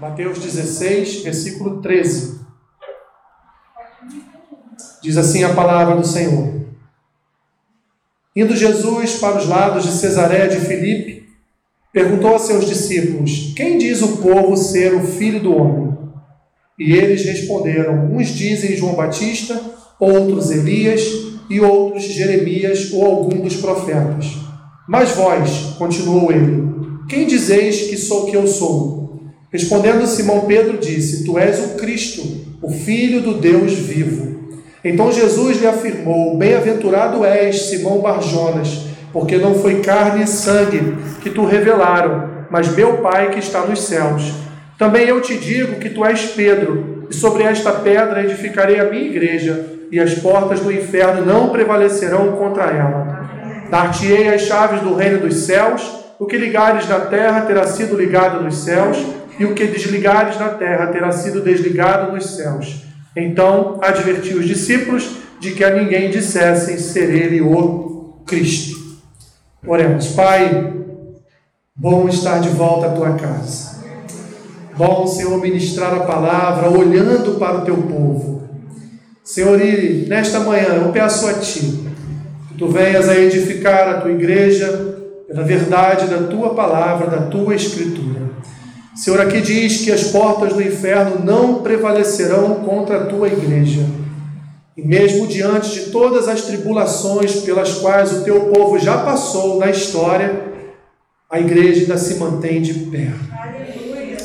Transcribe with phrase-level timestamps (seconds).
[0.00, 2.38] Mateus 16, versículo 13.
[5.02, 6.54] Diz assim a palavra do Senhor.
[8.34, 11.28] Indo Jesus para os lados de Cesaré de Filipe,
[11.92, 15.98] perguntou a seus discípulos: Quem diz o povo ser o filho do homem?
[16.78, 19.60] E eles responderam: Uns dizem João Batista,
[19.98, 21.02] outros Elias
[21.50, 24.26] e outros Jeremias ou algum dos profetas.
[24.86, 26.68] Mas vós, continuou ele,
[27.08, 29.07] quem dizeis que sou que eu sou?
[29.50, 32.22] Respondendo Simão Pedro disse: Tu és o Cristo,
[32.60, 34.58] o Filho do Deus vivo.
[34.84, 41.30] Então Jesus lhe afirmou: Bem-aventurado és, Simão Barjonas, porque não foi carne e sangue que
[41.30, 44.32] tu revelaram, mas meu Pai que está nos céus.
[44.78, 49.02] Também eu te digo que tu és Pedro, e sobre esta pedra edificarei a minha
[49.02, 53.28] igreja, e as portas do inferno não prevalecerão contra ela.
[53.70, 55.82] Dar-te-ei as chaves do reino dos céus,
[56.18, 58.98] o que ligares na terra terá sido ligado nos céus,
[59.38, 62.82] e o que desligares na terra terá sido desligado nos céus.
[63.16, 68.76] Então advertiu os discípulos de que a ninguém dissessem ser ele o Cristo.
[69.66, 70.72] Oremos, Pai,
[71.74, 73.78] bom estar de volta à tua casa.
[74.76, 78.48] Bom, Senhor, ministrar a palavra olhando para o teu povo.
[79.24, 81.84] Senhor, e nesta manhã eu peço a ti
[82.48, 87.54] que tu venhas a edificar a tua igreja pela verdade da tua palavra, da tua
[87.54, 88.17] escritura.
[88.98, 93.86] Senhor, aqui diz que as portas do inferno não prevalecerão contra a tua igreja.
[94.76, 99.70] E mesmo diante de todas as tribulações pelas quais o teu povo já passou na
[99.70, 100.42] história,
[101.30, 103.12] a igreja ainda se mantém de pé.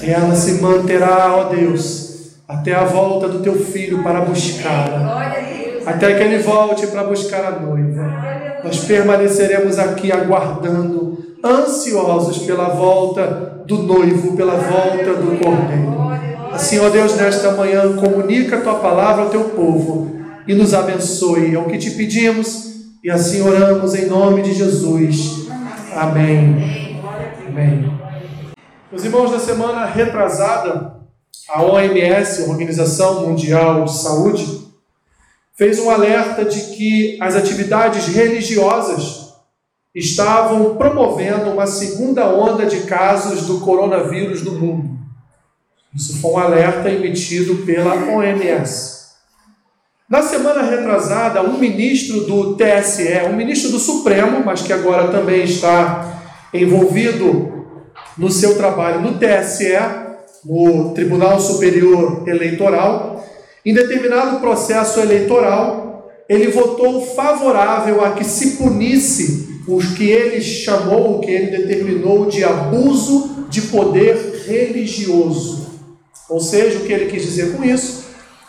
[0.01, 5.35] Ela se manterá, ó Deus, até a volta do teu filho para buscá-la.
[5.85, 8.32] Até que ele volte para buscar a noiva.
[8.63, 16.03] Nós permaneceremos aqui aguardando, ansiosos pela volta do noivo, pela volta do cordeiro.
[16.51, 20.15] Assim, ó Deus, nesta manhã, comunica a tua palavra ao teu povo
[20.47, 21.53] e nos abençoe.
[21.53, 25.47] É o que te pedimos e assim oramos em nome de Jesus.
[25.95, 27.01] Amém.
[27.47, 27.93] Amém.
[28.91, 30.93] Meus irmãos, na semana retrasada,
[31.49, 34.62] a OMS, Organização Mundial de Saúde,
[35.55, 39.33] fez um alerta de que as atividades religiosas
[39.93, 44.97] estavam promovendo uma segunda onda de casos do coronavírus no mundo.
[45.95, 49.03] Isso foi um alerta emitido pela OMS.
[50.09, 55.43] Na semana retrasada, um ministro do TSE, um ministro do Supremo, mas que agora também
[55.43, 56.21] está
[56.53, 57.65] envolvido
[58.17, 59.77] no seu trabalho no TSE,
[60.45, 63.12] no Tribunal Superior Eleitoral,
[63.65, 71.19] em determinado processo eleitoral, ele votou favorável a que se punisse os que ele chamou,
[71.19, 75.79] que ele determinou de abuso de poder religioso.
[76.29, 78.05] Ou seja, o que ele quis dizer com isso?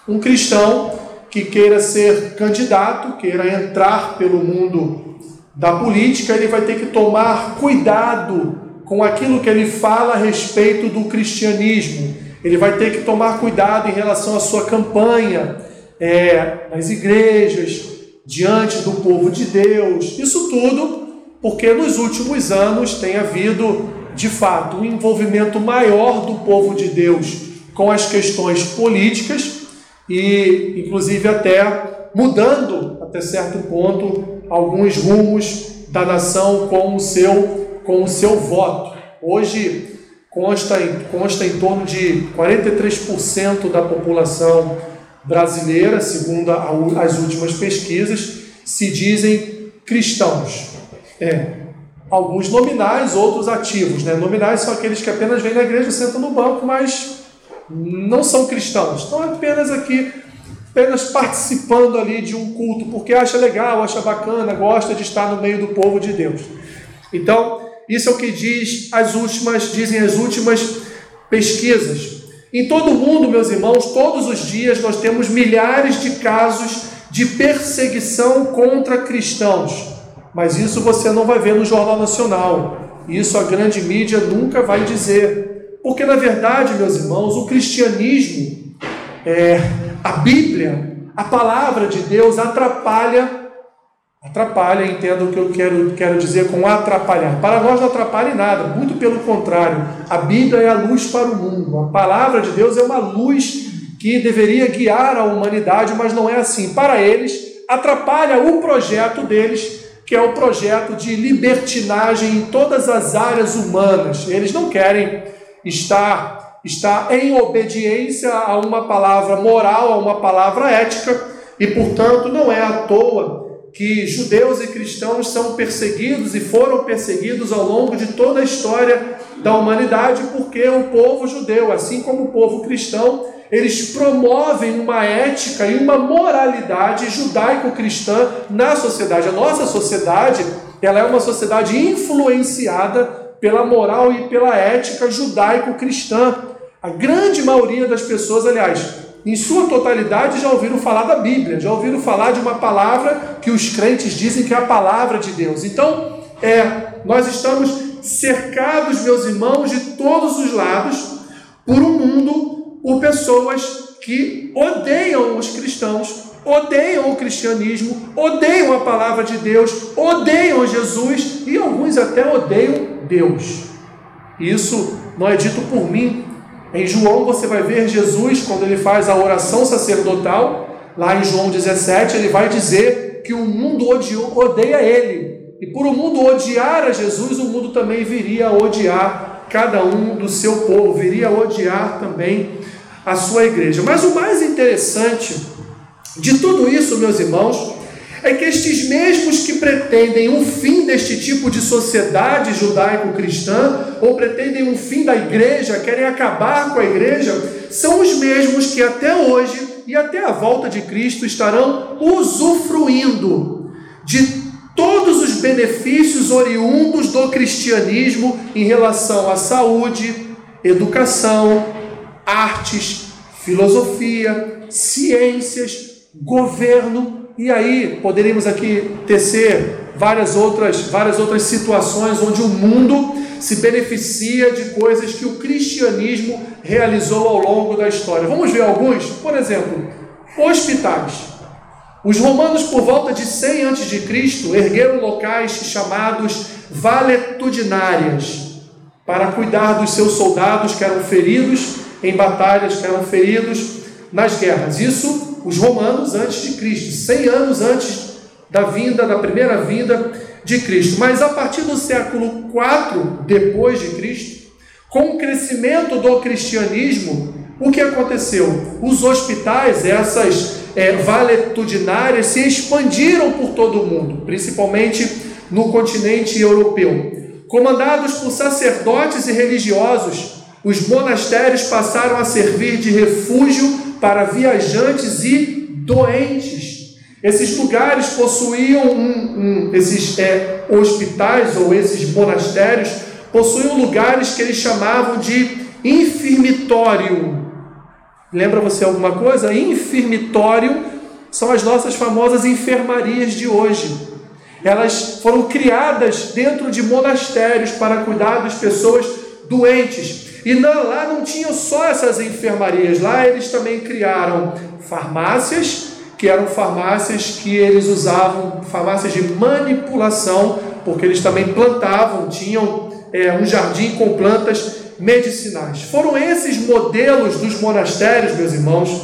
[0.09, 0.93] Um cristão
[1.31, 5.17] que queira ser candidato, queira entrar pelo mundo
[5.55, 10.89] da política, ele vai ter que tomar cuidado com aquilo que ele fala a respeito
[10.89, 12.15] do cristianismo.
[12.45, 15.57] Ele vai ter que tomar cuidado em relação à sua campanha
[15.99, 17.95] é, nas igrejas,
[18.27, 20.19] diante do povo de Deus.
[20.19, 21.05] Isso tudo
[21.41, 27.37] porque nos últimos anos tem havido, de fato, um envolvimento maior do povo de Deus
[27.75, 29.63] com as questões políticas
[30.09, 38.03] e, inclusive, até mudando, até certo ponto, alguns rumos da nação com o seu, com
[38.03, 38.97] o seu voto.
[39.21, 39.94] Hoje
[40.35, 44.77] consta em, consta em torno de 43% da população
[45.23, 50.71] brasileira, segundo as últimas pesquisas, se dizem cristãos.
[51.21, 51.65] É.
[52.11, 54.03] Alguns nominais, outros ativos.
[54.03, 54.15] Né?
[54.15, 57.21] Nominais são aqueles que apenas vêm na igreja, sentam no banco, mas
[57.71, 59.05] não são cristãos.
[59.05, 60.13] Estão apenas aqui,
[60.71, 65.41] apenas participando ali de um culto, porque acha legal, acha bacana, gosta de estar no
[65.41, 66.43] meio do povo de Deus.
[67.13, 70.79] Então, isso é o que diz as últimas, dizem as últimas
[71.29, 72.25] pesquisas.
[72.53, 77.27] Em todo o mundo, meus irmãos, todos os dias nós temos milhares de casos de
[77.27, 79.89] perseguição contra cristãos.
[80.35, 83.05] Mas isso você não vai ver no Jornal Nacional.
[83.09, 85.79] Isso a grande mídia nunca vai dizer.
[85.83, 88.75] Porque, na verdade, meus irmãos, o cristianismo,
[89.27, 89.61] é,
[90.03, 93.44] a Bíblia, a palavra de Deus atrapalha,
[94.25, 97.41] atrapalha, entenda o que eu quero, quero dizer com atrapalhar.
[97.43, 99.87] Para nós não atrapalha em nada, muito pelo contrário.
[100.09, 101.79] A Bíblia é a luz para o mundo.
[101.79, 106.37] A palavra de Deus é uma luz que deveria guiar a humanidade, mas não é
[106.37, 106.73] assim.
[106.73, 107.33] Para eles,
[107.69, 114.29] atrapalha o projeto deles que é o projeto de libertinagem em todas as áreas humanas.
[114.29, 115.23] Eles não querem
[115.65, 121.29] estar está em obediência a uma palavra moral, a uma palavra ética,
[121.61, 123.44] e portanto não é à toa
[123.75, 129.19] que judeus e cristãos são perseguidos e foram perseguidos ao longo de toda a história
[129.43, 135.67] da humanidade, porque o povo judeu, assim como o povo cristão, eles promovem uma ética
[135.67, 139.29] e uma moralidade judaico-cristã na sociedade.
[139.29, 140.47] A nossa sociedade,
[140.81, 143.05] ela é uma sociedade influenciada
[143.41, 146.37] pela moral e pela ética judaico-cristã.
[146.81, 151.73] A grande maioria das pessoas, aliás, em sua totalidade, já ouviram falar da Bíblia, já
[151.73, 155.65] ouviram falar de uma palavra que os crentes dizem que é a palavra de Deus.
[155.65, 157.71] Então, é, nós estamos
[158.03, 161.21] cercados, meus irmãos, de todos os lados
[161.65, 169.25] por um mundo, por pessoas que odeiam os cristãos, odeiam o cristianismo, odeiam a palavra
[169.25, 173.65] de Deus, odeiam Jesus e alguns até odeiam Deus.
[174.39, 176.25] Isso não é dito por mim,
[176.75, 181.49] em João você vai ver Jesus, quando ele faz a oração sacerdotal, lá em João
[181.49, 185.55] 17, ele vai dizer que o mundo odeia ele.
[185.61, 190.17] E por o mundo odiar a Jesus, o mundo também viria a odiar cada um
[190.17, 192.59] do seu povo, viria a odiar também
[193.07, 193.83] a sua igreja.
[193.83, 195.37] Mas o mais interessante
[196.17, 197.74] de tudo isso, meus irmãos,
[198.25, 204.63] é que estes mesmos que pretendem um fim deste tipo de sociedade judaico-cristã, ou pretendem
[204.63, 209.69] um fim da igreja, querem acabar com a igreja, são os mesmos que até hoje
[209.87, 213.71] e até a volta de Cristo estarão usufruindo
[214.07, 214.27] de
[214.75, 220.35] todos os benefícios oriundos do cristianismo em relação à saúde,
[220.65, 221.67] educação,
[222.25, 223.09] artes,
[223.45, 232.49] filosofia, ciências, governo e aí poderíamos aqui tecer várias outras, várias outras situações onde o
[232.49, 238.29] mundo se beneficia de coisas que o cristianismo realizou ao longo da história.
[238.29, 239.05] Vamos ver alguns?
[239.23, 239.91] Por exemplo,
[240.39, 241.35] hospitais.
[242.05, 244.03] Os romanos, por volta de 100 a.C.,
[244.55, 248.61] ergueram locais chamados valetudinárias
[249.05, 254.81] para cuidar dos seus soldados que eram feridos em batalhas, que eram feridos nas guerras.
[254.81, 258.15] Isso os romanos antes de Cristo, 100 anos antes
[258.51, 260.13] da vinda, da primeira vinda
[260.45, 260.99] de Cristo.
[260.99, 264.45] Mas a partir do século 4 depois de Cristo,
[264.89, 268.79] com o crescimento do cristianismo, o que aconteceu?
[268.81, 275.09] Os hospitais, essas é, valetudinárias, se expandiram por todo o mundo, principalmente
[275.51, 277.45] no continente europeu.
[277.49, 285.69] Comandados por sacerdotes e religiosos, os monastérios passaram a servir de refúgio para viajantes e
[285.85, 286.97] doentes.
[287.23, 292.91] Esses lugares possuíam um, um, esses é, hospitais ou esses monastérios
[293.33, 297.43] possuíam lugares que eles chamavam de infirmitório.
[298.33, 299.53] Lembra você alguma coisa?
[299.53, 300.85] Infirmitório
[301.33, 303.93] são as nossas famosas enfermarias de hoje.
[304.63, 309.05] Elas foram criadas dentro de monastérios para cuidar das pessoas
[309.49, 310.27] doentes.
[310.45, 316.47] E não, lá não tinham só essas enfermarias, lá eles também criaram farmácias, que eram
[316.47, 323.97] farmácias que eles usavam, farmácias de manipulação, porque eles também plantavam, tinham é, um jardim
[323.97, 325.83] com plantas medicinais.
[325.83, 329.03] Foram esses modelos dos monastérios, meus irmãos,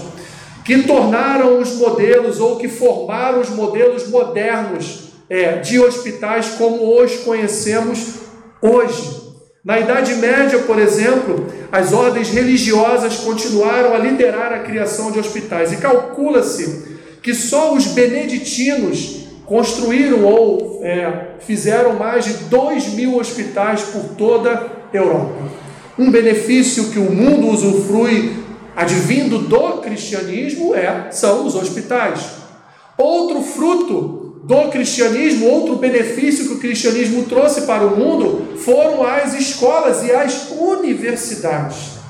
[0.64, 7.18] que tornaram os modelos ou que formaram os modelos modernos é, de hospitais como hoje
[7.18, 8.14] conhecemos
[8.60, 9.19] hoje.
[9.62, 15.70] Na Idade Média, por exemplo, as ordens religiosas continuaram a liderar a criação de hospitais
[15.70, 23.82] e calcula-se que só os beneditinos construíram ou é, fizeram mais de 2 mil hospitais
[23.82, 25.34] por toda a Europa.
[25.98, 28.32] Um benefício que o mundo usufrui
[28.74, 32.30] advindo do cristianismo é, são os hospitais.
[32.96, 34.19] Outro fruto
[34.50, 40.10] do cristianismo, outro benefício que o cristianismo trouxe para o mundo foram as escolas e
[40.10, 42.00] as universidades.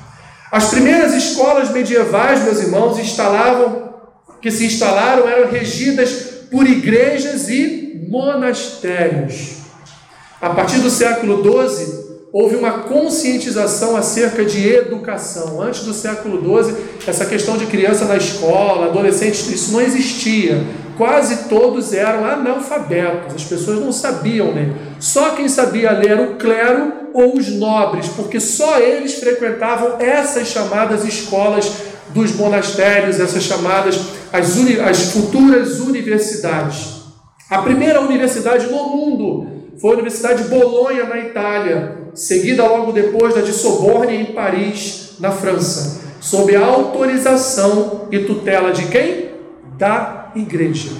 [0.51, 3.93] As primeiras escolas medievais, meus irmãos, instalavam,
[4.41, 6.09] que se instalaram eram regidas
[6.49, 9.57] por igrejas e monastérios.
[10.41, 12.01] A partir do século XII,
[12.33, 15.61] houve uma conscientização acerca de educação.
[15.61, 20.65] Antes do século XII, essa questão de criança na escola, adolescente, isso não existia
[21.01, 24.71] quase todos eram analfabetos, as pessoas não sabiam ler.
[24.99, 30.49] Só quem sabia ler era o clero ou os nobres, porque só eles frequentavam essas
[30.49, 31.73] chamadas escolas
[32.09, 33.99] dos monastérios, essas chamadas
[34.31, 37.01] as, uni, as futuras universidades.
[37.49, 39.47] A primeira universidade no mundo
[39.81, 45.15] foi a Universidade de Bolonha, na Itália, seguida logo depois da de Soborne, em Paris,
[45.19, 49.31] na França, sob a autorização e tutela de quem?
[49.79, 50.91] Da igreja.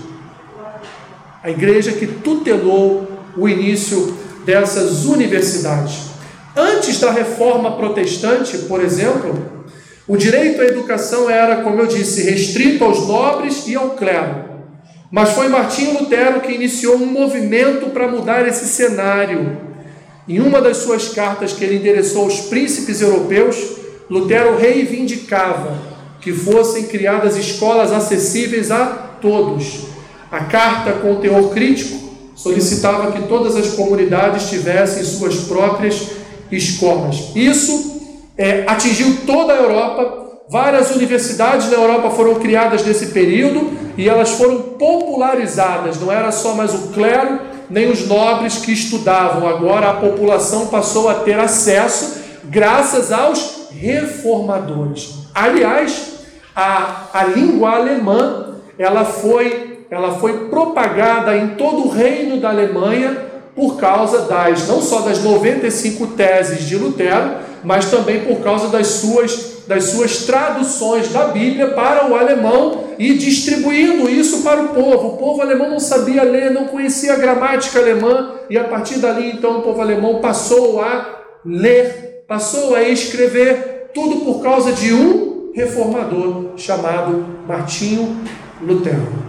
[1.44, 3.08] A igreja que tutelou
[3.38, 6.12] o início dessas universidades.
[6.56, 9.66] Antes da reforma protestante, por exemplo,
[10.08, 14.52] o direito à educação era, como eu disse, restrito aos nobres e ao clero.
[15.10, 19.58] Mas foi Martinho Lutero que iniciou um movimento para mudar esse cenário.
[20.28, 23.78] Em uma das suas cartas que ele endereçou aos príncipes europeus,
[24.10, 25.78] Lutero reivindicava
[26.20, 29.86] que fossem criadas escolas acessíveis a todos.
[30.32, 32.00] A carta com teor crítico
[32.36, 36.08] solicitava que todas as comunidades tivessem suas próprias
[36.51, 37.36] escolas.
[37.36, 38.01] Isso
[38.38, 40.20] é, atingiu toda a Europa.
[40.50, 46.00] Várias universidades na Europa foram criadas nesse período e elas foram popularizadas.
[46.00, 49.48] Não era só mais o clero nem os nobres que estudavam.
[49.48, 55.22] Agora a população passou a ter acesso graças aos reformadores.
[55.34, 56.12] Aliás,
[56.54, 58.50] a, a língua alemã
[58.82, 64.82] ela foi, ela foi propagada em todo o reino da Alemanha por causa das não
[64.82, 71.10] só das 95 teses de Lutero, mas também por causa das suas das suas traduções
[71.10, 75.10] da Bíblia para o alemão e distribuindo isso para o povo.
[75.10, 79.32] O povo alemão não sabia ler, não conhecia a gramática alemã e a partir dali
[79.32, 85.52] então o povo alemão passou a ler, passou a escrever, tudo por causa de um
[85.54, 88.18] reformador chamado Martinho
[88.62, 89.22] Lutero.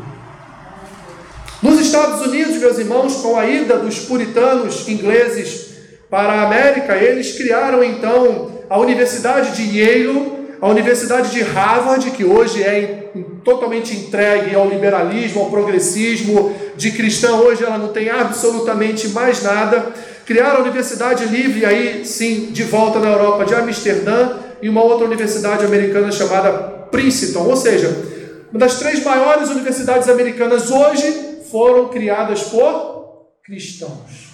[1.62, 5.70] Nos Estados Unidos, meus irmãos, com a ida dos puritanos ingleses
[6.10, 12.24] para a América, eles criaram então a Universidade de Yale, a Universidade de Harvard, que
[12.24, 13.10] hoje é
[13.44, 19.92] totalmente entregue ao liberalismo, ao progressismo, de cristã hoje ela não tem absolutamente mais nada.
[20.26, 25.06] Criaram a Universidade Livre, aí sim, de volta na Europa, de Amsterdã, e uma outra
[25.06, 26.52] universidade americana chamada
[26.90, 27.94] Princeton, ou seja,
[28.52, 34.32] uma das três maiores universidades americanas hoje foram criadas por cristãos.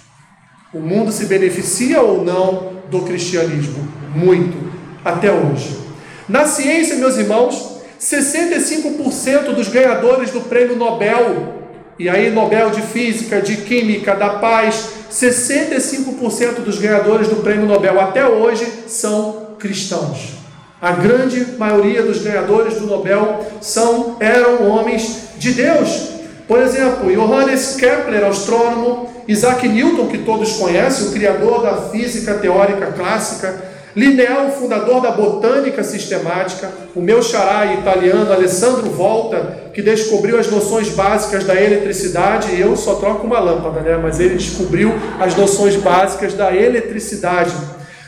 [0.73, 3.87] O mundo se beneficia ou não do cristianismo?
[4.13, 4.57] Muito,
[5.05, 5.79] até hoje.
[6.27, 11.55] Na ciência, meus irmãos, 65% dos ganhadores do prêmio Nobel,
[11.97, 17.99] e aí Nobel de Física, de Química, da Paz, 65% dos ganhadores do prêmio Nobel
[18.01, 20.38] até hoje são cristãos.
[20.81, 26.19] A grande maioria dos ganhadores do Nobel são eram homens de Deus,
[26.49, 32.87] por exemplo, Johannes Kepler, astrônomo, Isaac Newton, que todos conhecem, o criador da física teórica
[32.93, 40.49] clássica, Linneo, fundador da botânica sistemática, o meu xará italiano Alessandro Volta, que descobriu as
[40.49, 43.99] noções básicas da eletricidade, eu só troco uma lâmpada, né?
[44.01, 47.53] mas ele descobriu as noções básicas da eletricidade.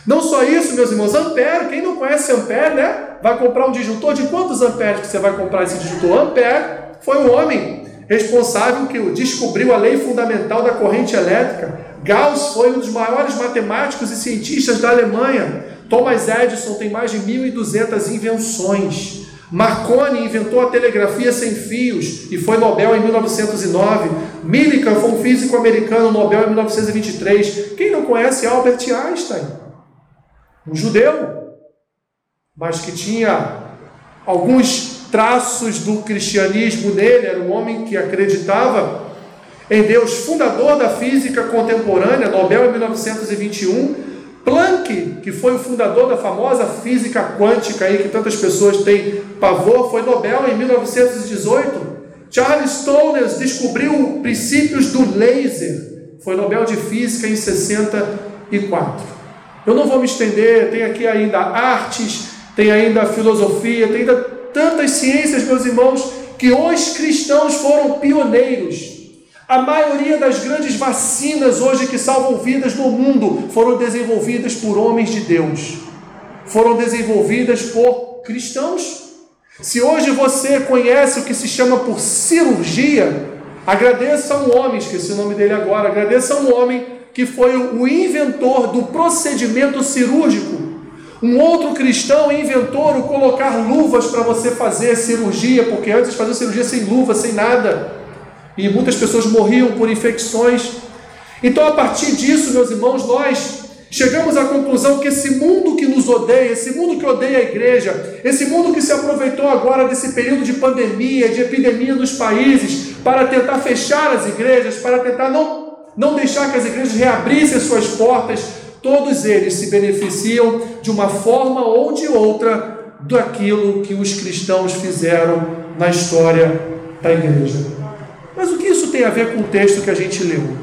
[0.06, 3.18] Não só isso, meus irmãos, Ampere, quem não conhece Ampere, né?
[3.22, 6.20] Vai comprar um disjuntor, de quantos amperes que você vai comprar esse disjuntor?
[6.20, 11.80] Ampere foi um homem responsável que descobriu a lei fundamental da corrente elétrica.
[12.04, 15.66] Gauss foi um dos maiores matemáticos e cientistas da Alemanha.
[15.90, 19.22] Thomas Edison tem mais de 1.200 invenções.
[19.52, 24.10] Marconi inventou a telegrafia sem fios e foi Nobel em 1909.
[24.44, 27.74] Millikan foi um físico americano, Nobel em 1923.
[27.78, 29.44] Quem não conhece Albert Einstein?
[30.68, 31.58] Um judeu,
[32.56, 33.58] mas que tinha
[34.26, 39.12] alguns traços do cristianismo nele, era um homem que acreditava
[39.70, 44.12] em Deus, fundador da física contemporânea, Nobel em 1921.
[44.44, 49.90] Planck, que foi o fundador da famosa física quântica aí que tantas pessoas têm pavor,
[49.90, 51.92] foi Nobel em 1918.
[52.30, 59.21] Charles Stoners descobriu princípios do laser, foi Nobel de Física em 64.
[59.66, 64.16] Eu não vou me estender, tem aqui ainda artes, tem ainda filosofia, tem ainda
[64.54, 69.00] tantas ciências, meus irmãos, que os cristãos foram pioneiros.
[69.48, 75.12] A maioria das grandes vacinas hoje que salvam vidas no mundo foram desenvolvidas por homens
[75.12, 75.76] de Deus,
[76.46, 79.12] foram desenvolvidas por cristãos.
[79.62, 83.30] Se hoje você conhece o que se chama por cirurgia,
[83.68, 87.56] agradeça a um homem, esqueci o nome dele agora, agradeça a um homem que foi
[87.56, 90.72] o inventor do procedimento cirúrgico
[91.22, 96.64] um outro cristão inventou o colocar luvas para você fazer cirurgia, porque antes fazia cirurgia
[96.64, 97.94] sem luva, sem nada.
[98.58, 100.78] E muitas pessoas morriam por infecções.
[101.44, 103.60] Então, a partir disso, meus irmãos, nós
[103.92, 108.20] chegamos à conclusão que esse mundo que nos odeia, esse mundo que odeia a igreja,
[108.24, 113.28] esse mundo que se aproveitou agora desse período de pandemia, de epidemia nos países, para
[113.28, 115.61] tentar fechar as igrejas, para tentar não,
[115.96, 118.42] não deixar que as igrejas reabrissem suas portas,
[118.82, 125.46] todos eles se beneficiam de uma forma ou de outra daquilo que os cristãos fizeram
[125.78, 126.62] na história
[127.02, 127.66] da igreja.
[128.36, 130.58] Mas o que isso tem a ver com o texto que a gente leu?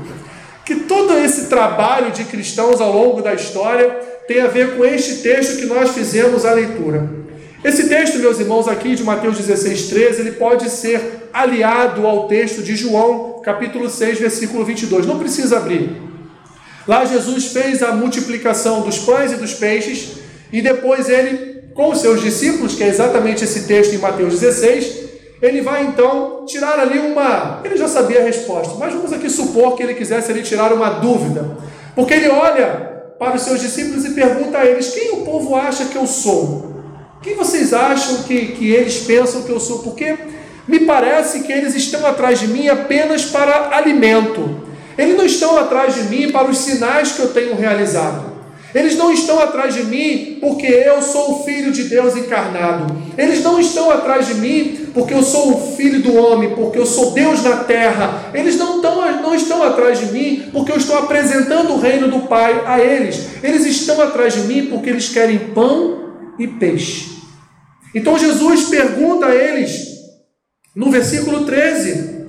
[0.64, 3.88] Que todo esse trabalho de cristãos ao longo da história
[4.26, 7.08] tem a ver com este texto que nós fizemos a leitura.
[7.64, 12.62] Esse texto, meus irmãos, aqui de Mateus 16, 13, ele pode ser aliado ao texto
[12.62, 15.04] de João, capítulo 6, versículo 22.
[15.06, 16.00] Não precisa abrir.
[16.86, 20.18] Lá Jesus fez a multiplicação dos pães e dos peixes,
[20.52, 25.08] e depois ele, com os seus discípulos, que é exatamente esse texto em Mateus 16,
[25.42, 27.60] ele vai então tirar ali uma.
[27.64, 30.90] Ele já sabia a resposta, mas vamos aqui supor que ele quisesse ali tirar uma
[30.90, 31.58] dúvida,
[31.96, 35.86] porque ele olha para os seus discípulos e pergunta a eles: quem o povo acha
[35.86, 36.77] que eu sou?
[37.20, 39.80] Quem vocês acham que, que eles pensam que eu sou?
[39.80, 40.16] Porque
[40.68, 44.62] me parece que eles estão atrás de mim apenas para alimento.
[44.96, 48.38] Eles não estão atrás de mim para os sinais que eu tenho realizado.
[48.74, 52.94] Eles não estão atrás de mim porque eu sou o filho de Deus encarnado.
[53.16, 56.86] Eles não estão atrás de mim porque eu sou o filho do homem, porque eu
[56.86, 58.30] sou Deus na terra.
[58.34, 62.28] Eles não estão, não estão atrás de mim porque eu estou apresentando o reino do
[62.28, 63.28] Pai a eles.
[63.42, 66.07] Eles estão atrás de mim porque eles querem pão
[66.38, 67.18] e peixe.
[67.94, 69.88] Então Jesus pergunta a eles,
[70.74, 72.26] no versículo 13: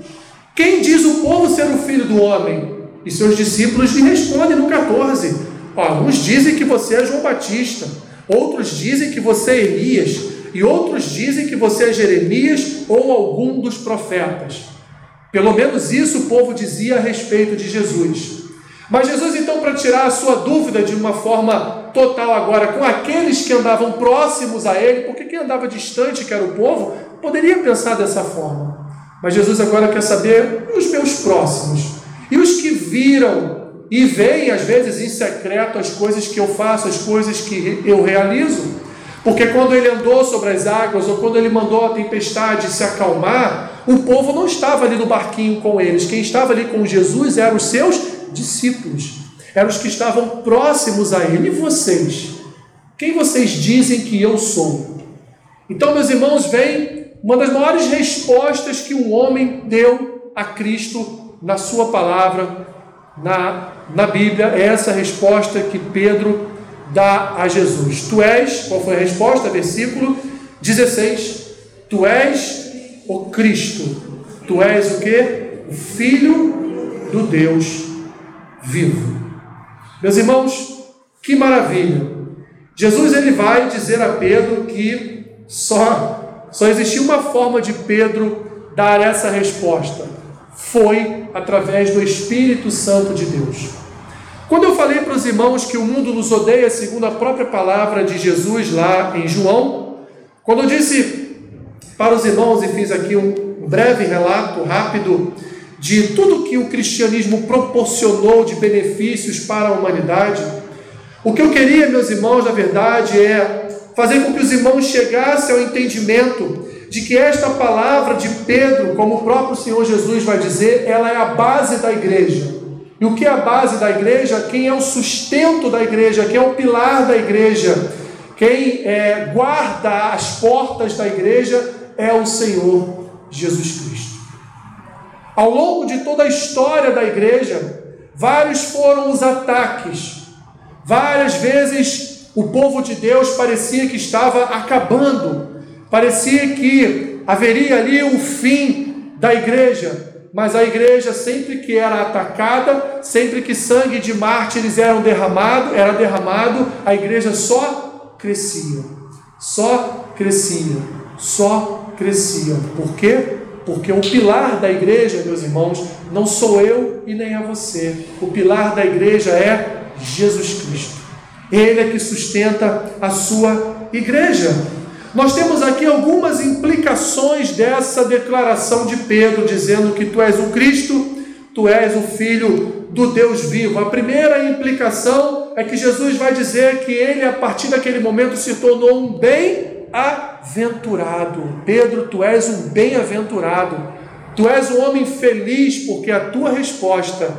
[0.56, 2.80] Quem diz o povo ser o filho do homem?
[3.06, 5.36] E seus discípulos lhe respondem no 14:
[5.75, 7.88] Alguns dizem que você é João Batista,
[8.28, 10.20] outros dizem que você é Elias,
[10.54, 14.62] e outros dizem que você é Jeremias ou algum dos profetas.
[15.32, 18.39] Pelo menos isso o povo dizia a respeito de Jesus.
[18.89, 23.41] Mas Jesus, então, para tirar a sua dúvida de uma forma total agora com aqueles
[23.46, 27.96] que andavam próximos a ele, porque quem andava distante, que era o povo, poderia pensar
[27.96, 28.88] dessa forma.
[29.22, 32.00] Mas Jesus agora quer saber os meus próximos
[32.31, 33.60] e os que viram
[33.91, 38.03] e veem, às vezes, em secreto as coisas que eu faço, as coisas que eu
[38.03, 38.79] realizo.
[39.24, 43.84] Porque quando ele andou sobre as águas, ou quando ele mandou a tempestade se acalmar,
[43.88, 46.06] o povo não estava ali no barquinho com eles.
[46.06, 47.99] Quem estava ali com Jesus eram os seus
[48.32, 49.18] discípulos,
[49.56, 51.48] eram os que estavam próximos a ele.
[51.48, 52.40] E vocês?
[52.98, 55.00] Quem vocês dizem que eu sou?
[55.70, 61.58] Então, meus irmãos, vem uma das maiores respostas que um homem deu a Cristo na
[61.58, 62.68] sua palavra,
[63.24, 66.50] na, na Bíblia, é essa resposta que Pedro
[66.94, 68.08] dá a Jesus.
[68.10, 69.50] Tu és, qual foi a resposta?
[69.50, 70.18] Versículo
[70.62, 71.50] 16.
[71.90, 72.72] Tu és
[73.08, 74.02] o Cristo.
[74.48, 75.50] Tu és o que?
[75.70, 77.84] O Filho do Deus
[78.64, 79.29] vivo.
[80.02, 80.80] Meus irmãos,
[81.22, 82.20] que maravilha!
[82.76, 89.02] Jesus ele vai dizer a Pedro que só só existia uma forma de Pedro dar
[89.02, 90.06] essa resposta.
[90.56, 93.70] Foi através do Espírito Santo de Deus.
[94.48, 98.04] Quando eu falei para os irmãos que o mundo nos odeia, segundo a própria palavra
[98.04, 100.00] de Jesus lá em João,
[100.44, 101.38] quando eu disse
[101.98, 105.34] para os irmãos e fiz aqui um breve relato rápido
[105.80, 110.44] de tudo que o cristianismo proporcionou de benefícios para a humanidade,
[111.24, 115.56] o que eu queria, meus irmãos, na verdade, é fazer com que os irmãos chegassem
[115.56, 120.86] ao entendimento de que esta palavra de Pedro, como o próprio Senhor Jesus vai dizer,
[120.88, 122.60] ela é a base da igreja.
[123.00, 124.48] E o que é a base da igreja?
[124.50, 126.26] Quem é o sustento da igreja?
[126.26, 127.94] Quem é o pilar da igreja?
[128.36, 133.88] Quem é, guarda as portas da igreja é o Senhor Jesus Cristo.
[135.39, 137.82] Ao longo de toda a história da igreja,
[138.13, 140.23] vários foram os ataques.
[140.84, 148.19] Várias vezes o povo de Deus parecia que estava acabando, parecia que haveria ali o
[148.19, 154.78] fim da igreja, mas a igreja sempre que era atacada, sempre que sangue de mártires
[154.78, 158.84] eram derramado, era derramado, a igreja só crescia.
[159.39, 160.75] Só crescia,
[161.17, 162.58] só crescia.
[162.75, 163.38] Por quê?
[163.69, 167.95] Porque o pilar da igreja, meus irmãos, não sou eu e nem é você.
[168.19, 170.99] O pilar da igreja é Jesus Cristo.
[171.51, 174.49] Ele é que sustenta a sua igreja.
[175.13, 181.17] Nós temos aqui algumas implicações dessa declaração de Pedro, dizendo que tu és o Cristo,
[181.53, 183.77] tu és o Filho do Deus vivo.
[183.77, 188.55] A primeira implicação é que Jesus vai dizer que ele, a partir daquele momento, se
[188.55, 191.62] tornou um bem bem-aventurado.
[191.65, 193.78] Pedro, tu és um bem-aventurado.
[194.36, 197.30] Tu és um homem feliz porque a tua resposta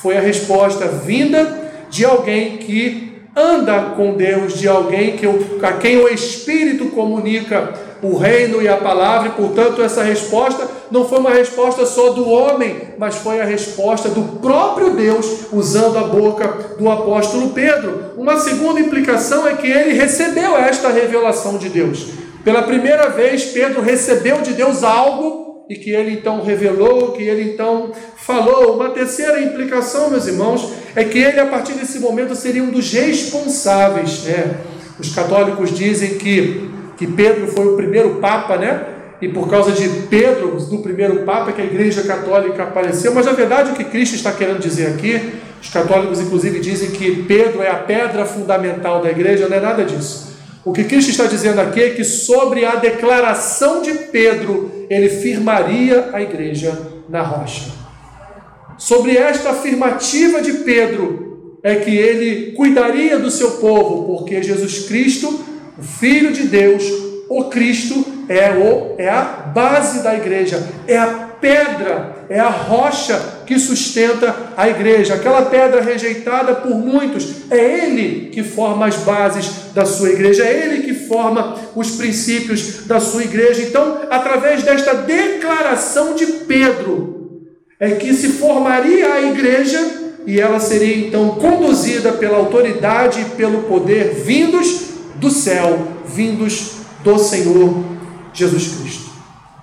[0.00, 5.98] foi a resposta vinda de alguém que anda com Deus, de alguém que, a quem
[5.98, 11.30] o Espírito comunica o reino e a palavra, e portanto essa resposta não foi uma
[11.30, 16.88] resposta só do homem, mas foi a resposta do próprio Deus, usando a boca do
[16.90, 18.12] apóstolo Pedro.
[18.16, 22.06] Uma segunda implicação é que ele recebeu esta revelação de Deus.
[22.44, 27.52] Pela primeira vez, Pedro recebeu de Deus algo e que ele então revelou, que ele
[27.52, 28.74] então falou.
[28.74, 32.90] Uma terceira implicação, meus irmãos, é que ele, a partir desse momento, seria um dos
[32.90, 34.24] responsáveis.
[34.24, 34.56] Né?
[34.98, 38.97] Os católicos dizem que, que Pedro foi o primeiro Papa, né?
[39.20, 43.12] E por causa de Pedro, do primeiro Papa, que a Igreja Católica apareceu.
[43.12, 47.24] Mas a verdade, o que Cristo está querendo dizer aqui, os católicos, inclusive, dizem que
[47.24, 50.28] Pedro é a pedra fundamental da igreja, não é nada disso.
[50.64, 56.10] O que Cristo está dizendo aqui é que sobre a declaração de Pedro, ele firmaria
[56.12, 56.78] a igreja
[57.08, 57.72] na rocha.
[58.76, 65.44] Sobre esta afirmativa de Pedro, é que ele cuidaria do seu povo, porque Jesus Cristo,
[65.76, 66.84] o Filho de Deus,
[67.28, 73.18] o Cristo, é, o, é a base da igreja, é a pedra, é a rocha
[73.46, 79.72] que sustenta a igreja, aquela pedra rejeitada por muitos, é ele que forma as bases
[79.74, 83.62] da sua igreja, é ele que forma os princípios da sua igreja.
[83.62, 87.46] Então, através desta declaração de Pedro,
[87.80, 89.80] é que se formaria a igreja
[90.26, 97.18] e ela seria então conduzida pela autoridade e pelo poder vindos do céu, vindos do
[97.18, 97.97] Senhor
[98.38, 99.10] Jesus Cristo.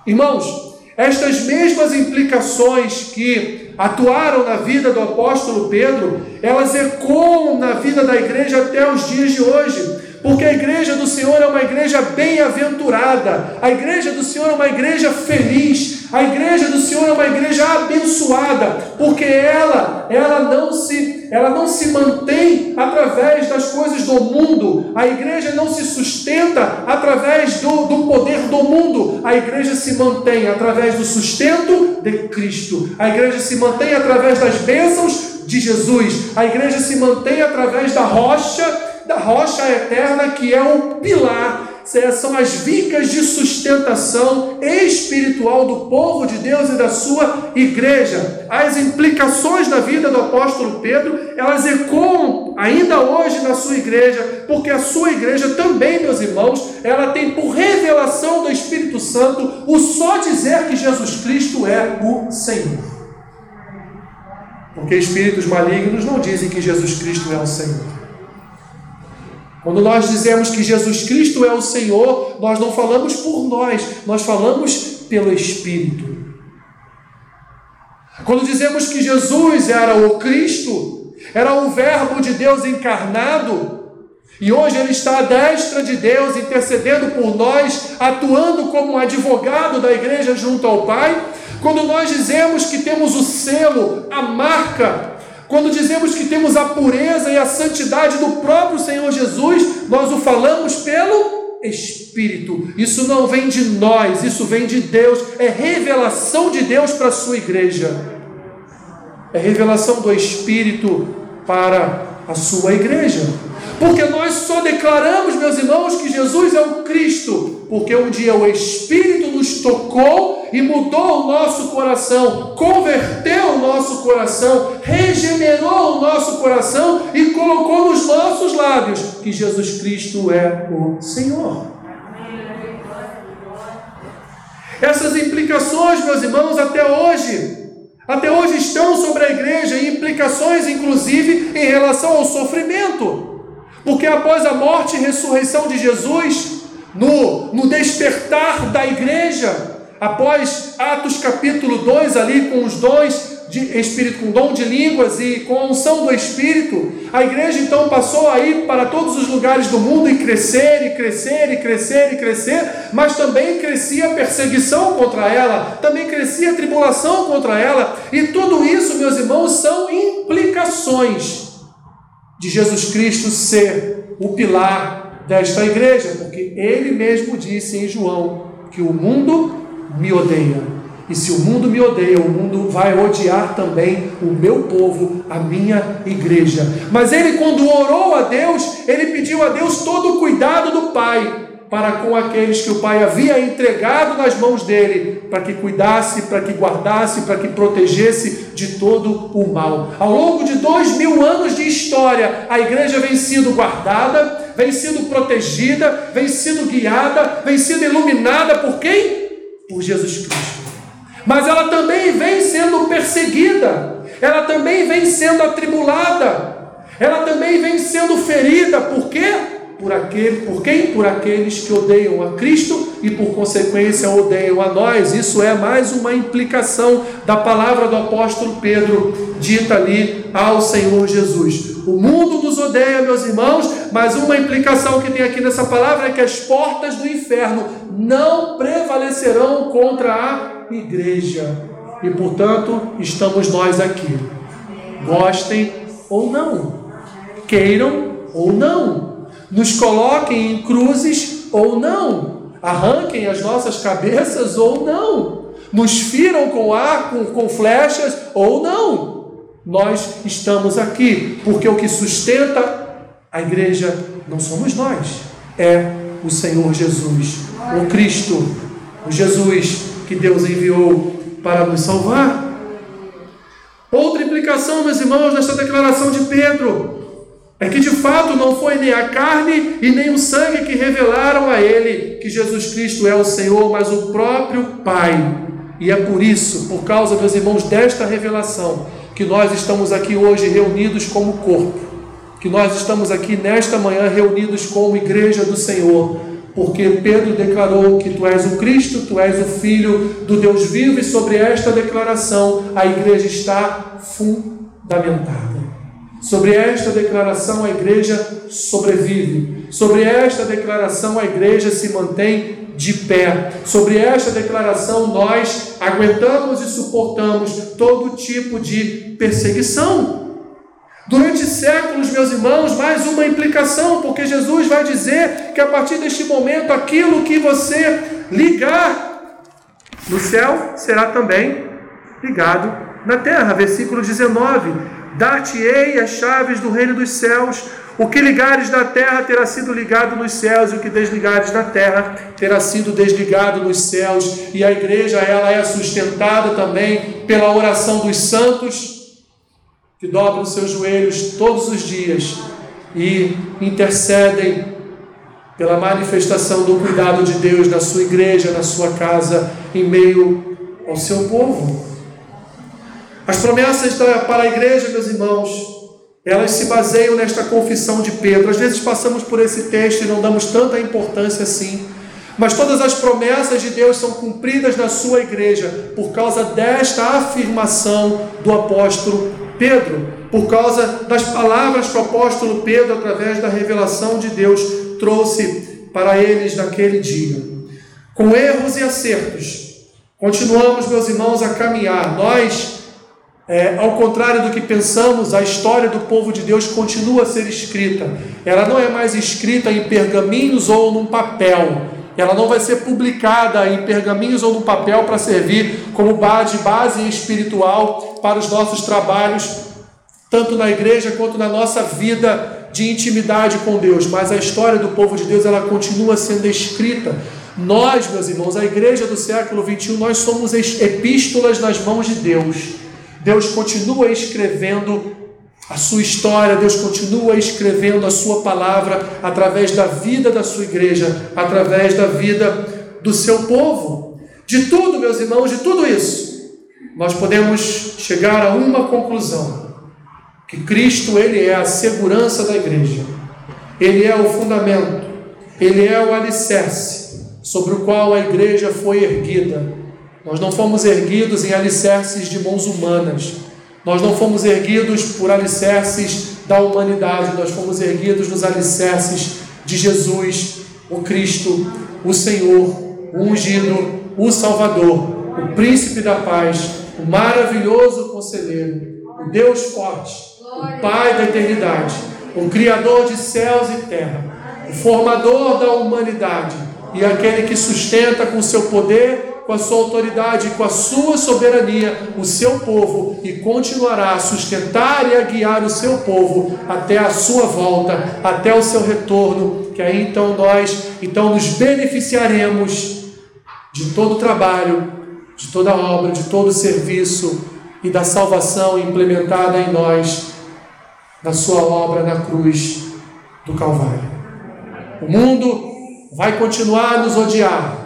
[0.06, 8.04] Irmãos, estas mesmas implicações que atuaram na vida do apóstolo Pedro, elas ecoam na vida
[8.04, 10.06] da igreja até os dias de hoje.
[10.22, 14.66] Porque a igreja do Senhor é uma igreja bem-aventurada, a igreja do Senhor é uma
[14.66, 21.28] igreja feliz, a igreja do Senhor é uma igreja abençoada, porque ela, ela não se,
[21.30, 27.60] ela não se mantém através das coisas do mundo, a igreja não se sustenta através
[27.60, 33.08] do, do poder do mundo, a igreja se mantém através do sustento de Cristo, a
[33.08, 38.64] igreja se mantém através das bênçãos de Jesus, a igreja se mantém através da rocha
[39.06, 46.26] da rocha eterna que é o pilar, são as vicas de sustentação espiritual do povo
[46.26, 48.46] de Deus e da sua igreja.
[48.50, 54.68] As implicações da vida do apóstolo Pedro, elas ecoam ainda hoje na sua igreja, porque
[54.68, 60.18] a sua igreja também, meus irmãos, ela tem por revelação do Espírito Santo o só
[60.18, 62.96] dizer que Jesus Cristo é o Senhor.
[64.74, 67.95] Porque espíritos malignos não dizem que Jesus Cristo é o Senhor.
[69.66, 74.22] Quando nós dizemos que Jesus Cristo é o Senhor, nós não falamos por nós, nós
[74.22, 74.74] falamos
[75.08, 76.04] pelo Espírito.
[78.24, 83.90] Quando dizemos que Jesus era o Cristo, era o Verbo de Deus encarnado,
[84.40, 89.90] e hoje ele está à destra de Deus, intercedendo por nós, atuando como advogado da
[89.90, 91.20] igreja junto ao Pai.
[91.60, 95.15] Quando nós dizemos que temos o selo, a marca
[95.48, 100.18] quando dizemos que temos a pureza e a santidade do próprio Senhor Jesus, nós o
[100.18, 102.72] falamos pelo Espírito.
[102.76, 107.12] Isso não vem de nós, isso vem de Deus, é revelação de Deus para a
[107.12, 108.16] sua igreja.
[109.32, 111.08] É revelação do Espírito
[111.46, 113.20] para a sua igreja.
[113.78, 118.46] Porque nós só declaramos, meus irmãos, que Jesus é o Cristo, porque um dia o
[118.46, 126.38] Espírito nos tocou e mudou o nosso coração, converteu o nosso coração, regenerou o nosso
[126.38, 131.66] coração e colocou nos nossos lábios que Jesus Cristo é o Senhor.
[134.80, 137.66] Essas implicações, meus irmãos, até hoje
[138.08, 143.35] até hoje estão sobre a igreja implicações, inclusive, em relação ao sofrimento.
[143.86, 151.18] Porque após a morte e ressurreição de Jesus, no, no despertar da igreja, após Atos
[151.18, 155.66] capítulo 2, ali com os dons de Espírito, com dom de línguas e com a
[155.66, 160.10] unção do Espírito, a igreja então passou a ir para todos os lugares do mundo
[160.10, 165.78] e crescer, e crescer, e crescer, e crescer, mas também crescia a perseguição contra ela,
[165.80, 171.45] também crescia a tribulação contra ela, e tudo isso, meus irmãos, são implicações
[172.38, 178.80] de Jesus Cristo ser o pilar desta igreja, porque ele mesmo disse em João que
[178.80, 179.54] o mundo
[179.98, 180.76] me odeia.
[181.08, 185.38] E se o mundo me odeia, o mundo vai odiar também o meu povo, a
[185.38, 186.66] minha igreja.
[186.90, 191.45] Mas ele, quando orou a Deus, ele pediu a Deus todo o cuidado do Pai
[191.68, 196.40] para com aqueles que o Pai havia entregado nas mãos dele, para que cuidasse, para
[196.40, 199.92] que guardasse, para que protegesse de todo o mal.
[199.98, 205.08] Ao longo de dois mil anos de história, a igreja vem sendo guardada, vem sendo
[205.08, 209.26] protegida, vem sendo guiada, vem sendo iluminada por quem?
[209.68, 210.56] Por Jesus Cristo.
[211.26, 216.56] Mas ela também vem sendo perseguida, ela também vem sendo atribulada,
[217.00, 219.55] ela também vem sendo ferida, por quê?
[219.78, 220.88] Por, aquele, por quem?
[220.88, 225.14] Por aqueles que odeiam a Cristo e por consequência odeiam a nós.
[225.14, 231.76] Isso é mais uma implicação da palavra do apóstolo Pedro, dita ali ao Senhor Jesus.
[231.86, 236.12] O mundo nos odeia, meus irmãos, mas uma implicação que tem aqui nessa palavra é
[236.12, 237.64] que as portas do inferno
[237.96, 241.54] não prevalecerão contra a igreja.
[242.02, 244.18] E portanto, estamos nós aqui.
[245.06, 245.72] Gostem
[246.08, 246.86] ou não
[247.46, 249.15] queiram ou não,
[249.50, 256.72] nos coloquem em cruzes ou não, arranquem as nossas cabeças ou não, nos firam com
[256.72, 259.16] arco, com flechas ou não.
[259.64, 262.86] Nós estamos aqui porque o que sustenta
[263.30, 263.96] a igreja
[264.28, 265.20] não somos nós,
[265.58, 265.92] é
[266.24, 267.46] o Senhor Jesus,
[267.82, 268.46] o Cristo,
[269.06, 272.44] o Jesus que Deus enviou para nos salvar.
[273.90, 276.95] Outra implicação, meus irmãos, nesta declaração de Pedro
[277.58, 281.48] é que de fato não foi nem a carne e nem o sangue que revelaram
[281.48, 285.46] a ele que Jesus Cristo é o Senhor, mas o próprio Pai.
[285.80, 290.48] E é por isso, por causa, meus irmãos, desta revelação, que nós estamos aqui hoje
[290.48, 291.80] reunidos como corpo,
[292.40, 296.20] que nós estamos aqui nesta manhã reunidos como igreja do Senhor,
[296.54, 301.00] porque Pedro declarou que tu és o Cristo, tu és o Filho do Deus vivo,
[301.00, 305.56] e sobre esta declaração a igreja está fundamentada.
[306.26, 309.68] Sobre esta declaração a igreja sobrevive.
[309.70, 313.52] Sobre esta declaração a igreja se mantém de pé.
[313.64, 320.40] Sobre esta declaração nós aguentamos e suportamos todo tipo de perseguição.
[321.06, 326.24] Durante séculos, meus irmãos, mais uma implicação, porque Jesus vai dizer que a partir deste
[326.24, 329.44] momento aquilo que você ligar
[330.08, 331.66] no céu será também
[332.20, 333.54] ligado na terra.
[333.54, 337.64] Versículo 19 Dar-te-ei as chaves do reino dos céus.
[337.98, 341.62] O que ligares na terra terá sido ligado nos céus, e o que desligares na
[341.62, 344.48] terra terá sido desligado nos céus.
[344.52, 348.96] E a igreja ela é sustentada também pela oração dos santos
[349.98, 352.38] que dobram seus joelhos todos os dias
[352.94, 354.76] e intercedem
[355.56, 360.96] pela manifestação do cuidado de Deus na sua igreja, na sua casa, em meio ao
[360.96, 361.95] seu povo.
[363.26, 365.50] As promessas para a igreja, meus irmãos,
[366.24, 368.50] elas se baseiam nesta confissão de Pedro.
[368.50, 371.86] Às vezes passamos por esse texto e não damos tanta importância assim.
[372.38, 378.28] Mas todas as promessas de Deus são cumpridas na sua igreja por causa desta afirmação
[378.44, 384.28] do apóstolo Pedro, por causa das palavras que o apóstolo Pedro, através da revelação de
[384.28, 384.60] Deus,
[384.98, 387.42] trouxe para eles naquele dia.
[388.14, 389.86] Com erros e acertos,
[390.18, 392.16] continuamos, meus irmãos, a caminhar.
[392.16, 392.75] Nós
[393.48, 397.46] é, ao contrário do que pensamos, a história do povo de Deus continua a ser
[397.46, 398.10] escrita.
[398.44, 401.82] Ela não é mais escrita em pergaminhos ou num papel.
[402.16, 407.06] Ela não vai ser publicada em pergaminhos ou num papel para servir como base, base
[407.08, 409.48] espiritual para os nossos trabalhos,
[410.28, 414.08] tanto na igreja quanto na nossa vida de intimidade com Deus.
[414.08, 417.14] Mas a história do povo de Deus ela continua sendo escrita.
[417.56, 422.85] Nós, meus irmãos, a igreja do século 21, nós somos epístolas nas mãos de Deus.
[423.26, 425.16] Deus continua escrevendo
[425.68, 431.32] a sua história, Deus continua escrevendo a sua palavra através da vida da sua igreja,
[431.34, 434.20] através da vida do seu povo.
[434.46, 436.56] De tudo, meus irmãos, de tudo isso,
[436.96, 439.74] nós podemos chegar a uma conclusão:
[440.46, 443.04] que Cristo ele é a segurança da igreja.
[443.80, 445.04] Ele é o fundamento,
[445.60, 449.84] ele é o alicerce sobre o qual a igreja foi erguida
[450.26, 453.34] nós não fomos erguidos em alicerces de mãos humanas.
[453.84, 457.36] Nós não fomos erguidos por alicerces da humanidade.
[457.36, 461.70] Nós fomos erguidos nos alicerces de Jesus, o Cristo,
[462.04, 462.76] o Senhor,
[463.14, 470.12] o ungido, o Salvador, o príncipe da paz, o maravilhoso conselheiro, o Deus forte,
[470.42, 471.94] o Pai da eternidade,
[472.34, 474.24] o Criador de céus e terra,
[474.68, 476.56] o formador da humanidade,
[476.94, 482.14] e aquele que sustenta com seu poder com a sua autoridade, com a sua soberania,
[482.18, 487.10] o seu povo e continuará a sustentar e a guiar o seu povo até a
[487.10, 493.04] sua volta, até o seu retorno, que aí então nós então nos beneficiaremos
[493.72, 494.92] de todo o trabalho,
[495.36, 497.44] de toda a obra, de todo o serviço
[497.84, 500.32] e da salvação implementada em nós
[501.22, 502.86] da sua obra na cruz
[503.44, 504.10] do Calvário.
[505.02, 505.65] O mundo
[506.16, 507.76] vai continuar a nos odiar,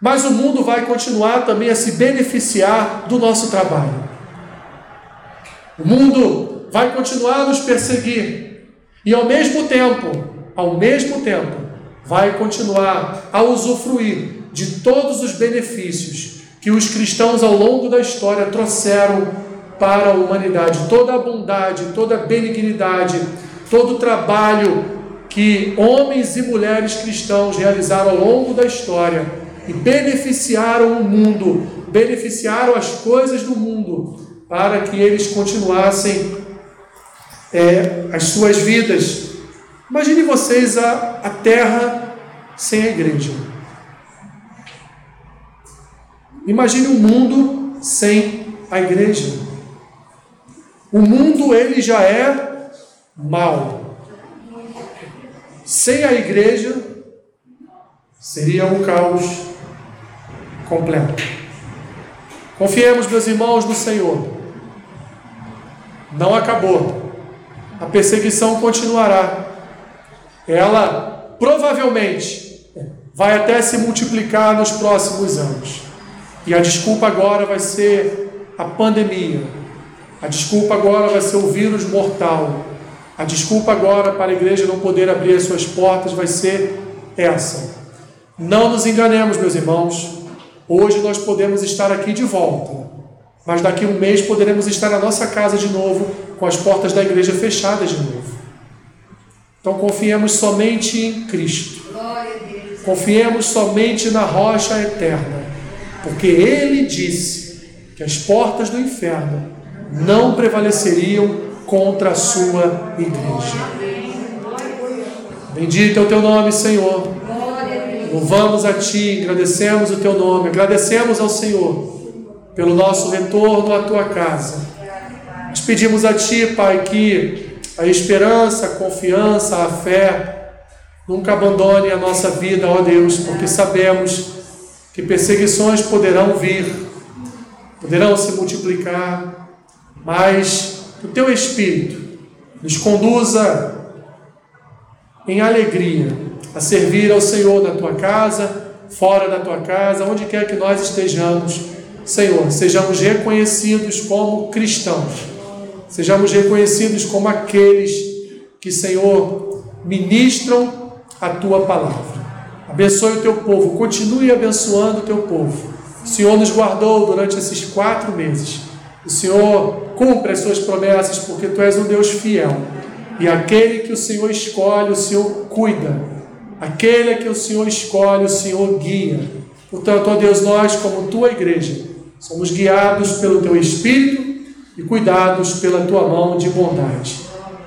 [0.00, 3.92] mas o mundo vai continuar também a se beneficiar do nosso trabalho.
[5.78, 8.68] O mundo vai continuar a nos perseguir
[9.04, 10.06] e ao mesmo tempo,
[10.56, 11.54] ao mesmo tempo,
[12.06, 18.46] vai continuar a usufruir de todos os benefícios que os cristãos ao longo da história
[18.46, 19.28] trouxeram
[19.78, 23.20] para a humanidade, toda a bondade, toda a benignidade,
[23.68, 25.01] todo o trabalho
[25.32, 29.24] que homens e mulheres cristãos realizaram ao longo da história
[29.66, 36.36] e beneficiaram o mundo, beneficiaram as coisas do mundo, para que eles continuassem
[37.50, 39.30] é, as suas vidas.
[39.88, 42.14] Imagine vocês a, a terra
[42.54, 43.32] sem a igreja.
[46.46, 49.38] Imagine o um mundo sem a igreja.
[50.92, 52.70] O mundo ele já é
[53.16, 53.81] mal.
[55.72, 56.76] Sem a igreja
[58.20, 59.24] seria um caos
[60.68, 61.22] completo.
[62.58, 64.36] Confiemos, meus irmãos, no Senhor.
[66.12, 67.14] Não acabou.
[67.80, 69.46] A perseguição continuará.
[70.46, 72.66] Ela provavelmente
[73.14, 75.84] vai até se multiplicar nos próximos anos.
[76.46, 79.42] E a desculpa agora vai ser a pandemia.
[80.20, 82.71] A desculpa agora vai ser o vírus mortal.
[83.22, 86.76] A desculpa agora para a igreja não poder abrir as suas portas vai ser
[87.16, 87.70] essa.
[88.36, 90.24] Não nos enganemos, meus irmãos.
[90.68, 92.90] Hoje nós podemos estar aqui de volta,
[93.46, 96.92] mas daqui a um mês poderemos estar na nossa casa de novo, com as portas
[96.92, 98.34] da igreja fechadas de novo.
[99.60, 101.80] Então confiemos somente em Cristo.
[102.84, 105.44] Confiemos somente na rocha eterna,
[106.02, 109.52] porque Ele disse que as portas do inferno
[109.92, 113.56] não prevaleceriam contra a sua igreja.
[115.54, 117.08] Bendito é o teu nome, Senhor.
[118.12, 121.98] Louvamos a Ti, agradecemos o Teu nome, agradecemos ao Senhor
[122.54, 124.60] pelo nosso retorno à Tua casa.
[125.48, 130.50] Nós pedimos a Ti, Pai, que a esperança, a confiança, a fé
[131.08, 134.26] nunca abandone a nossa vida, ó Deus, porque sabemos
[134.92, 136.70] que perseguições poderão vir,
[137.80, 139.48] poderão se multiplicar,
[140.04, 142.00] mas o Teu Espírito
[142.62, 143.74] nos conduza
[145.26, 146.12] em alegria
[146.54, 150.80] a servir ao Senhor na tua casa, fora da tua casa, onde quer que nós
[150.80, 151.60] estejamos.
[152.04, 155.12] Senhor, sejamos reconhecidos como cristãos,
[155.88, 157.92] sejamos reconhecidos como aqueles
[158.60, 162.22] que, Senhor, ministram a tua palavra.
[162.68, 165.72] Abençoe o teu povo, continue abençoando o teu povo.
[166.04, 168.71] O Senhor nos guardou durante esses quatro meses.
[169.04, 172.56] O Senhor cumpre as suas promessas, porque tu és um Deus fiel.
[173.18, 176.00] E aquele que o Senhor escolhe, o Senhor cuida.
[176.60, 179.20] Aquele que o Senhor escolhe, o Senhor guia.
[179.70, 181.84] Portanto, ó Deus, nós, como tua igreja,
[182.18, 184.22] somos guiados pelo teu Espírito
[184.76, 187.20] e cuidados pela tua mão de bondade.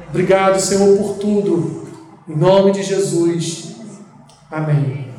[0.10, 1.86] Obrigado, Senhor, por tudo.
[2.28, 3.76] Em nome de Jesus.
[4.50, 5.15] Amém.